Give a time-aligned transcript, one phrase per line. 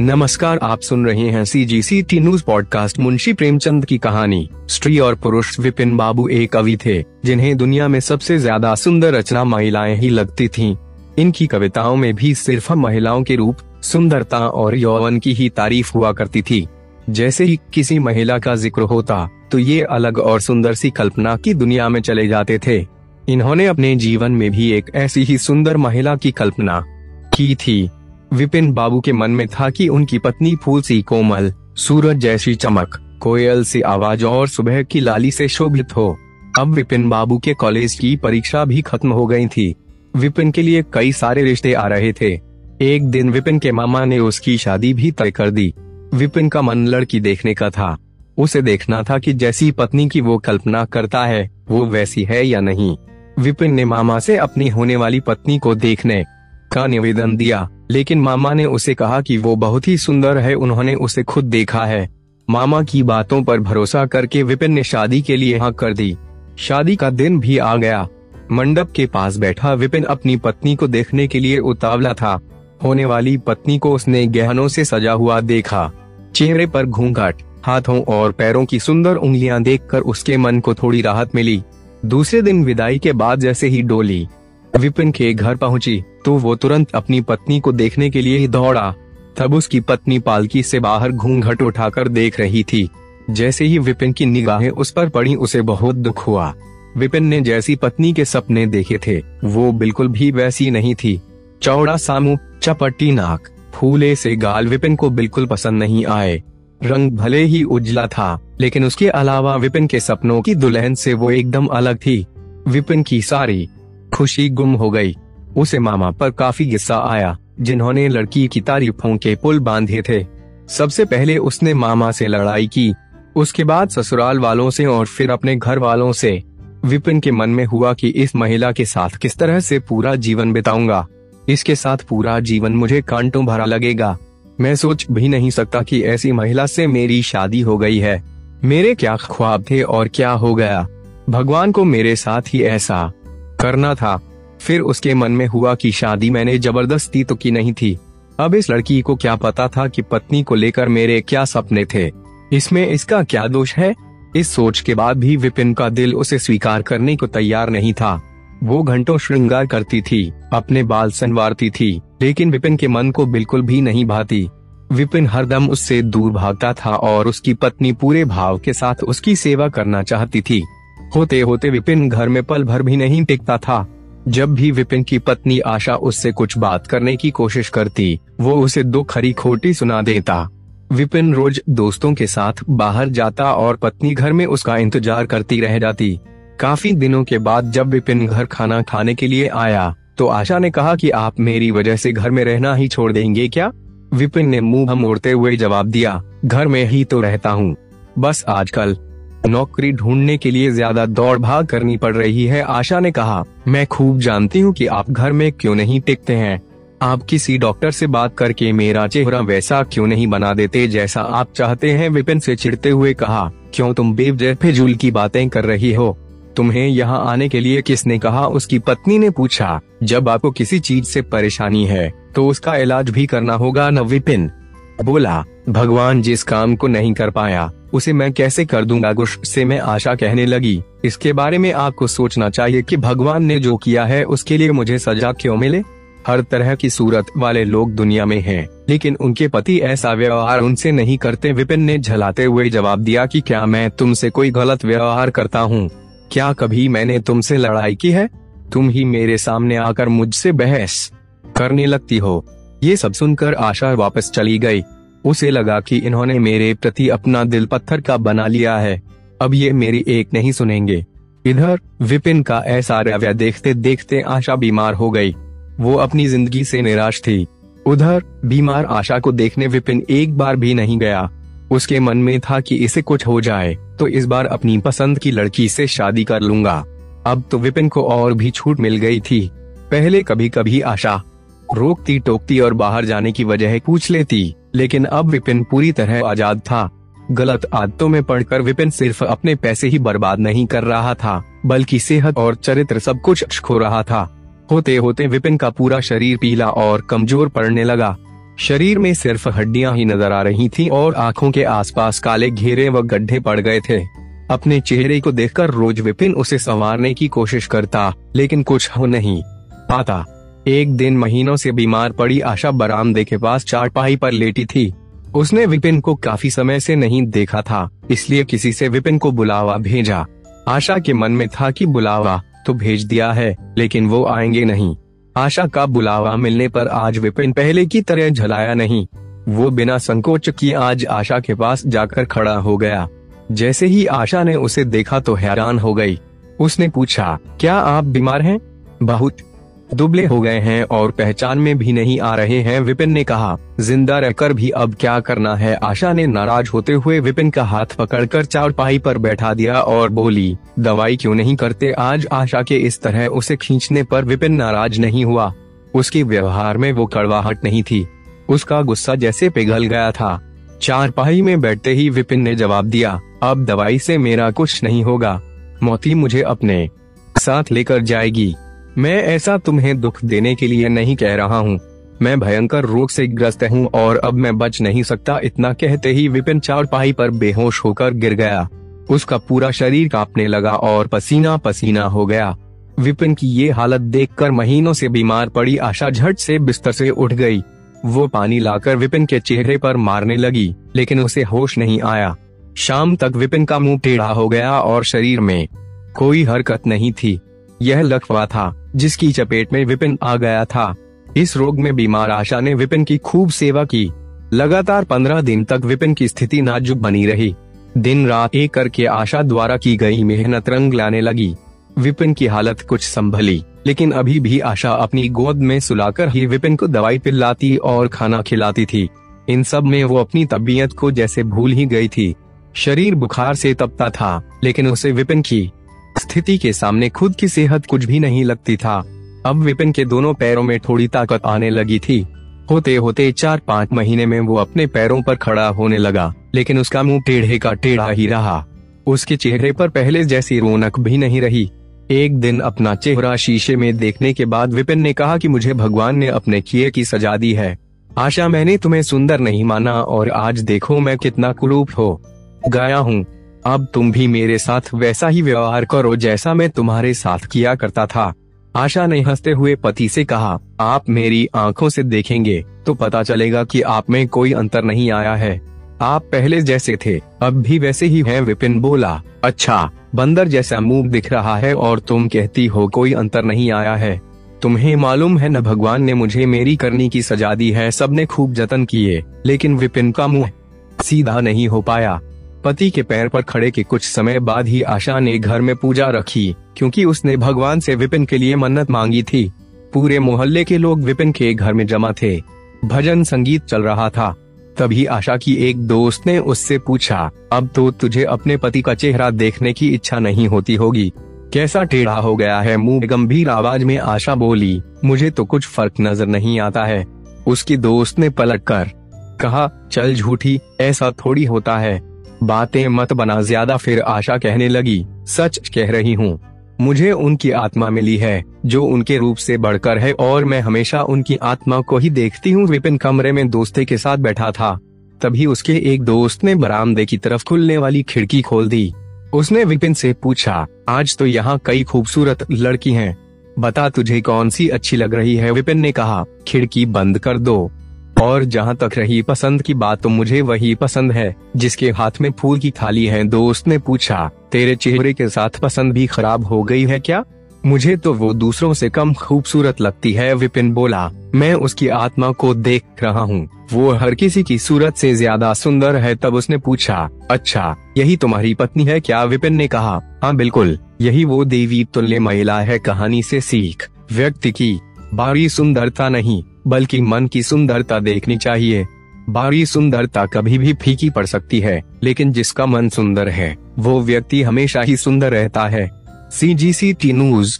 [0.00, 4.48] नमस्कार, आप सुन रहे हैं C G C T news podcast Munshi Premchand की कहानी।
[4.68, 9.42] स्त्री और पुरुष विपिन बाबू एक कवि थे, जिन्हें दुनिया में सबसे ज़्यादा सुंदर रचना
[9.44, 10.76] महिलाएँ ही लगती थीं।
[11.18, 16.12] इनकी कविताओं में भी सिर्फ़ महिलाओं के रूप, सुंदरता और यौवन की ही तारीफ़ हुआ
[16.12, 16.66] करती थी।
[17.10, 21.54] जैसे ही किसी महिला का ज़िक्र होता तो ये अलग और सुंदर सी कल्पना की
[21.54, 22.84] दुनिया में चले जाते थे।
[23.28, 26.82] इन्होंने अपने जीवन में भी एक ऐसी ही सुंदर महिला की कल्पना
[27.34, 27.88] की थी।
[28.32, 33.18] विपिन बाबू के मन में था कि उनकी पत्नी फूल सी कोमल, सूरज जैसी चमक,
[33.20, 36.18] कोयल सी आवाज़ और सुबह की लाली से शोभित हो।
[36.58, 39.74] अब विपिन बाबू के कॉलेज की परीक्षा भी खत्म हो गई थी।
[40.16, 42.40] विपिन के लिए कई सारे रिश्ते आ रहे थे।
[42.80, 45.74] एक दिन विपिन के मामा ने उसकी शादी भी तय कर दी।
[46.14, 47.98] विपिन का मन लड़की देखने का था।
[48.38, 52.60] उसे देखना था कि जैसी पत्नी की वो कल्पना करता है, वो वैसी है या
[52.60, 52.96] नहीं।
[53.38, 56.24] विपिन ने मामा से अपनी होने वाली पत्नी को देखने
[56.72, 60.94] का निवेदन दिया। लेकिन मामा ने उसे कहा कि वो बहुत ही सुंदर है, उन्होंने
[60.94, 62.08] उसे खुद देखा है।
[62.50, 66.16] मामा की बातों पर भरोसा करके विपिन ने शादी के लिए हाँ कर दी।
[66.58, 68.08] शादी का दिन भी आ गया।
[68.52, 72.40] मंडप के पास बैठा विपिन अपनी पत्नी को देखने के लिए उतावला था।
[72.84, 75.92] होने वाली पत्नी को उसने गहनों से सजा हुआ देखा।
[76.34, 81.34] चेहरे पर घूंघट, हाथों और पैरों की सुंदर उंगलियाँ देखकर उसके मन को थोड़ी राहत
[81.34, 81.62] मिली।
[82.06, 84.28] दूसरे दिन विदाई के बाद जैसे ही डोली
[84.76, 88.94] विपिन के घर पहुँची तो वो तुरंत अपनी पत्नी को देखने के लिए ही दौड़ा।
[89.36, 92.88] तब उसकी पत्नी पालकी से बाहर घूंघट उठाकर देख रही थी।
[93.30, 96.54] जैसे ही विपिन की निगाहें उस पर पड़ी, उसे बहुत दुख हुआ।
[96.96, 101.20] विपिन ने जैसी पत्नी के सपने देखे थे, वो बिल्कुल भी वैसी नहीं थी।
[101.62, 106.42] चौड़ा सामू चपट्टी नाक, फूले से गाल विपिन को बिल्कुल पसंद नहीं आए।
[106.82, 111.30] रंग भले ही उजला था, लेकिन उसके अलावा विपिन के सपनों की दुल्हन से वो
[111.30, 112.26] एकदम अलग थी।
[112.68, 113.68] विपिन की सारी
[114.14, 115.16] खुशी गुम हो गई।
[115.56, 120.26] उसे मामा पर काफ़ी गुस्सा आया, जिन्होंने लड़की की तारीफों के पुल बांधे थे।
[120.68, 122.94] सबसे पहले उसने मामा से लड़ाई की।
[123.36, 126.42] उसके बाद ससुराल वालों से और फिर अपने घर वालों से।
[126.84, 130.52] विपिन के मन में हुआ कि इस महिला के साथ किस तरह से पूरा जीवन
[130.52, 131.06] बिताऊँगा।
[131.48, 134.18] इसके साथ पूरा जीवन मुझे कांटों भरा लगेगा।
[134.60, 138.22] मैं सोच भी नहीं सकता कि ऐसी महिला से मेरी शादी हो गई है।
[138.64, 140.88] मेरे क्या ख्वाब थे और क्या हो गया।
[141.30, 143.12] भगवान को मेरे साथ ही ऐसा
[143.60, 144.20] करना था।
[144.60, 147.98] फिर उसके मन में हुआ कि शादी मैंने ज़बरदस्ती तो की नहीं थी।
[148.40, 152.10] अब इस लड़की को क्या पता था कि पत्नी को लेकर मेरे क्या सपने थे।
[152.52, 153.94] इसमें इसका क्या दोष है?
[154.36, 158.20] इस सोच के बाद भी विपिन का दिल उसे स्वीकार करने को तैयार नहीं था।
[158.64, 163.62] वो घंटों श्रृंगार करती थी, अपने बाल संवारती थी, लेकिन विपिन के मन को बिल्कुल
[163.62, 164.48] भी नहीं भाती।
[164.92, 169.68] विपिन हरदम उससे दूर भागता था और उसकी पत्नी पूरे भाव के साथ उसकी सेवा
[169.68, 170.62] करना चाहती थी।
[171.16, 173.86] होते होते विपिन घर में पल भर भी नहीं टिकता था।
[174.28, 178.82] जब भी विपिन की पत्नी आशा उससे कुछ बात करने की कोशिश करती, वो उसे
[178.84, 180.48] दो खरी खोटी सुना देता।
[180.92, 185.78] विपिन रोज दोस्तों के साथ बाहर जाता और पत्नी घर में उसका इंतज़ार करती रह
[185.78, 186.18] जाती।
[186.60, 190.70] काफ़ी दिनों के बाद जब विपिन घर खाना खाने के लिए आया तो आशा ने
[190.70, 193.70] कहा कि आप मेरी वजह से घर में रहना ही छोड़ देंगे क्या?
[194.14, 197.74] विपिन ने मुँह मोड़ते हुए जवाब दिया, घर में ही तो रहता हूँ।
[198.18, 198.96] बस आजकल
[199.46, 203.86] नौकरी ढूँढने के लिए ज़्यादा दौड़ भाग करनी पड़ रही है, आशा ने कहा। मैं
[203.86, 206.60] खूब जानती हूँ कि आप घर में क्यों नहीं टिकते हैं।
[207.02, 211.52] आप किसी डॉक्टर से बात करके मेरा चेहरा वैसा क्यों नहीं बना देते जैसा आप
[211.56, 215.92] चाहते हैं, विपिन से चिढ़ते हुए कहा। क्यों तुम बेवजह फिजूल की बातें कर रही
[215.92, 216.16] हो?
[216.56, 218.46] तुम्हें यहाँ आने के लिए किसने कहा?
[218.48, 223.26] उसकी पत्नी ने पूछा। जब आपको किसी चीज़ से परेशानी है तो उसका इलाज भी
[223.26, 224.50] करना होगा न, विपिन?
[225.04, 229.14] बोला भगवान जिस काम को नहीं कर पाया उसे मैं कैसे कर दूँगा?
[229.24, 233.76] से मैं आशा कहने लगी। इसके बारे में आपको सोचना चाहिए कि भगवान ने जो
[233.76, 235.82] किया है उसके लिए मुझे सजा क्यों मिले?
[236.26, 240.92] हर तरह की सूरत वाले लोग दुनिया में हैं, लेकिन उनके पति ऐसा व्यवहार उनसे
[240.92, 245.30] नहीं करते। विपिन ने झलाते हुए जवाब दिया कि क्या मैं तुमसे कोई गलत व्यवहार
[245.30, 245.88] करता हूँ?
[246.32, 248.28] क्या कभी मैंने तुमसे लड़ाई की है?
[248.72, 251.12] तुम ही मेरे सामने आकर मुझसे बहस
[251.56, 252.44] करने लगती हो।
[252.82, 254.82] ये सब सुनकर आशा वापस चली गई।
[255.24, 259.00] उसे लगा कि इन्होंने मेरे प्रति अपना दिल पत्थर का बना लिया है।
[259.42, 261.04] अब ये मेरी एक नहीं सुनेंगे।
[261.44, 265.34] इधर, विपिन का ऐसा रवैया देखते देखते आशा बीमार हो गई।
[265.80, 267.46] वो अपनी ज़िंदगी से निराश थी।
[267.86, 271.28] उधर, बीमार आशा को देखने विपिन एक बार भी नहीं गया।
[271.70, 275.30] उसके मन में था कि इसे कुछ हो जाए तो इस बार अपनी पसंद की
[275.30, 276.84] लड़की से शादी कर लूँगा।
[277.26, 279.40] अब तो विपिन को और भी छूट मिल गई थी।
[279.90, 281.20] पहले कभी कभी आशा
[281.74, 286.60] रोकती टोकती और बाहर जाने की वजह पूछ लेती, लेकिन अब विपिन पूरी तरह आज़ाद
[286.60, 286.88] था।
[287.30, 291.98] गलत आदतों में पड़कर विपिन सिर्फ़ अपने पैसे ही बर्बाद नहीं कर रहा था, बल्कि
[291.98, 294.28] सेहत और चरित्र सब कुछ खो रहा था।
[294.70, 298.16] होते होते विपिन का पूरा शरीर पीला और कमज़ोर पड़ने लगा।
[298.58, 302.88] शरीर में सिर्फ़ हड्डियाँ ही नज़र आ रही थीं और आँखों के आसपास काले घेरे
[302.88, 303.98] व गड्ढे पड़ गए थे।
[304.50, 309.42] अपने चेहरे को देखकर रोज विपिन उसे संवारने की कोशिश करता, लेकिन कुछ हो नहीं
[309.88, 310.24] पाता।
[310.68, 314.92] एक दिन महीनों से बीमार पड़ी आशा बरामदे के पास चारपाई पर लेटी थी।
[315.34, 319.76] उसने विपिन को काफ़ी समय से नहीं देखा था, इसलिए किसी से विपिन को बुलावा
[319.76, 320.26] भेजा।
[320.68, 324.96] आशा के मन में था कि बुलावा तो भेज दिया है, लेकिन वो आएँगे नहीं।
[325.36, 329.06] आशा का बुलावा मिलने पर आज विपिन पहले की तरह झलाया नहीं।
[329.48, 333.08] वो बिना संकोच किए आज आशा के पास जाकर खड़ा हो गया।
[333.52, 336.20] जैसे ही आशा ने उसे देखा तो हैरान हो गई।
[336.60, 338.60] उसने पूछा, क्या आप बीमार हैं?
[339.02, 339.36] बहुत।
[339.94, 343.56] दुबले हो गए हैं और पहचान में भी नहीं आ रहे हैं। विपिन ने कहा,
[343.80, 345.74] ज़िंदा रहकर भी अब क्या करना है?
[345.74, 350.56] आशा ने नाराज़ होते हुए विपिन का हाथ पकड़कर चारपाई पर बैठा दिया और बोली,
[350.78, 351.92] दवाई क्यों नहीं करते?
[351.92, 355.52] आज आशा के इस तरह उसे खींचने पर विपिन नाराज़ नहीं हुआ।
[355.94, 358.06] उसके व्यवहार में वो कड़वाहट नहीं थी।
[358.48, 360.40] उसका गुस्सा जैसे पिघल गया था।
[360.82, 365.40] चारपाई में बैठते ही विपिन ने जवाब दिया, अब दवाई से मेरा कुछ नहीं होगा।
[365.82, 366.88] मोती मुझे अपने
[367.38, 368.54] साथ लेकर जाएगी।
[368.98, 371.78] मैं ऐसा तुम्हें दुख देने के लिए नहीं कह रहा हूँ।
[372.22, 376.28] मैं भयंकर रोग से ग्रस्त हूँ और अब मैं बच नहीं सकता। इतना कहते ही
[376.28, 378.68] विपिन चारपाई पर बेहोश होकर गिर गया।
[379.10, 382.56] उसका पूरा शरीर कांपने लगा और पसीना पसीना हो गया।
[382.98, 387.32] विपिन की ये हालत देखकर महीनों से बीमार पड़ी आशा झट से बिस्तर से उठ
[387.32, 387.62] गई।
[388.04, 392.36] वो पानी लाकर विपिन के चेहरे पर मारने लगी, लेकिन उसे होश नहीं आया।
[392.76, 395.68] शाम तक विपिन का मुँह टेढ़ा हो गया और शरीर में
[396.16, 397.40] कोई हरकत नहीं थी।
[397.82, 400.94] यह लखवा था। जिसकी चपेट में विपिन आ गया था।
[401.36, 404.10] इस रोग में बीमार आशा ने विपिन की खूब सेवा की।
[404.52, 407.54] लगातार पंद्रह दिन तक विपिन की स्थिति नाजुक बनी रही।
[407.98, 411.54] दिन रात एक करके आशा द्वारा की गई मेहनत रंग लाने लगी।
[411.98, 416.76] विपिन की हालत कुछ संभली, लेकिन अभी भी आशा अपनी गोद में सुलाकर ही विपिन
[416.76, 419.08] को दवाई पिलाती और खाना खिलाती थी।
[419.48, 422.34] इन सब में वो अपनी तबीयत को जैसे भूल ही गई थी।
[422.74, 425.70] शरीर बुखार से तपता था, लेकिन उसे विपिन की
[426.18, 428.98] स्थिति के सामने खुद की सेहत कुछ भी नहीं लगती था।
[429.46, 432.26] अब विपिन के दोनों पैरों में थोड़ी ताकत आने लगी थी।
[432.70, 437.02] होते होते चार पाँच महीने में वो अपने पैरों पर खड़ा होने लगा, लेकिन उसका
[437.02, 438.64] मुँह टेढ़े का टेढ़ा ही रहा।
[439.06, 441.70] उसके चेहरे पर पहले जैसी रौनक भी नहीं रही।
[442.10, 446.16] एक दिन अपना चेहरा शीशे में देखने के बाद विपिन ने कहा कि मुझे भगवान
[446.16, 447.78] ने अपने किए की सजा दी है।
[448.18, 452.22] आशा, मैंने तुम्हें सुंदर नहीं माना और आज देखो मैं कितना कुरूप हो।
[452.68, 453.24] गया हूँ।
[453.66, 458.06] अब तुम भी मेरे साथ वैसा ही व्यवहार करो जैसा मैं तुम्हारे साथ किया करता
[458.06, 458.32] था।
[458.76, 463.64] आशा ने हँसते हुए पति से कहा, आप मेरी आँखों से देखेंगे तो पता चलेगा
[463.64, 465.60] कि आप में कोई अंतर नहीं आया है।
[466.00, 471.08] आप पहले जैसे थे, अब भी वैसे ही हैं, विपिन बोला अच्छा बंदर जैसा मुँह
[471.08, 474.20] दिख रहा है और तुम कहती हो कोई अंतर नहीं आया है।
[474.62, 478.52] तुम्हें मालूम है न भगवान ने मुझे मेरी करनी की सजा दी है, सबने खूब
[478.52, 480.50] जतन किए, लेकिन विपिन का मुँह
[481.02, 482.20] सीधा नहीं हो पाया।
[482.64, 486.08] पति के पैर पर खड़े के कुछ समय बाद ही आशा ने घर में पूजा
[486.08, 489.50] रखी, क्योंकि उसने भगवान से विपिन के लिए मन्नत मांगी थी।
[489.94, 492.36] पूरे मोहल्ले के लोग विपिन के घर में जमा थे।
[492.84, 494.34] भजन संगीत चल रहा था।
[494.78, 499.30] तभी आशा की एक दोस्त ने उससे पूछा, अब तो तुझे अपने पति का चेहरा
[499.30, 501.12] देखने की इच्छा नहीं होती होगी।
[501.52, 505.94] कैसा टेढ़ा हो गया है मुँह, गंभीर आवाज़ में आशा बोली, मुझे तो कुछ फ़र्क
[506.00, 507.04] नज़र नहीं आता है।
[507.46, 508.90] उसकी दोस्त ने पलट कर
[509.40, 512.07] कहा, चल झूठी, ऐसा थोड़ी होता है।
[512.42, 516.38] बातें मत बना, ज़्यादा फिर आशा कहने लगी। सच कह रही हूँ,
[516.80, 521.36] मुझे उनकी आत्मा मिली है, जो उनके रूप से बढ़कर है, और मैं हमेशा उनकी
[521.36, 524.78] आत्मा को ही देखती हूँ। विपिन कमरे में दोस्ते के साथ बैठा था।
[525.20, 528.92] तभी उसके एक दोस्त ने बरामदे की तरफ़ खुलने वाली खिड़की खोल दी।
[529.32, 533.16] उसने विपिन से पूछा, आज तो यहाँ कई खूबसूरत लड़की हैं।
[533.58, 535.50] बता तुझे कौन सी अच्छी लग रही है?
[535.50, 537.70] विपिन ने कहा, खिड़की बंद कर दो।
[538.20, 542.30] और जहाँ तक रही पसंद की बात तो मुझे वही पसंद है, जिसके हाथ में
[542.32, 546.62] फूल की थाली है। दोस्त ने पूछा, तेरे चेहरे के साथ पसंद भी खराब हो
[546.62, 547.24] गई है क्या?
[547.66, 552.54] मुझे तो वो दूसरों से कम खूबसूरत लगती है, विपिन बोला। मैं उसकी आत्मा को
[552.54, 557.08] देख रहा हूँ। वो हर किसी की सूरत से ज़्यादा सुंदर है, तब उसने पूछा।
[557.30, 559.22] अच्छा यही तुम्हारी पत्नी है क्या?
[559.24, 564.52] विपिन ने कहा। हाँ बिल्कुल। यही वो देवी तुल्य महिला है, कहानी से सीख। व्यक्ति
[564.52, 564.78] की
[565.14, 568.86] बारी सुंदरता नहीं। बल्कि मन की सुंदरता देखनी चाहिए।
[569.28, 574.42] बाहरी सुंदरता कभी भी फीकी पड़ सकती है, लेकिन जिसका मन सुंदर है, वो व्यक्ति
[574.42, 575.90] हमेशा ही सुंदर रहता है।
[576.30, 577.58] सी जी सी टी न्यूज़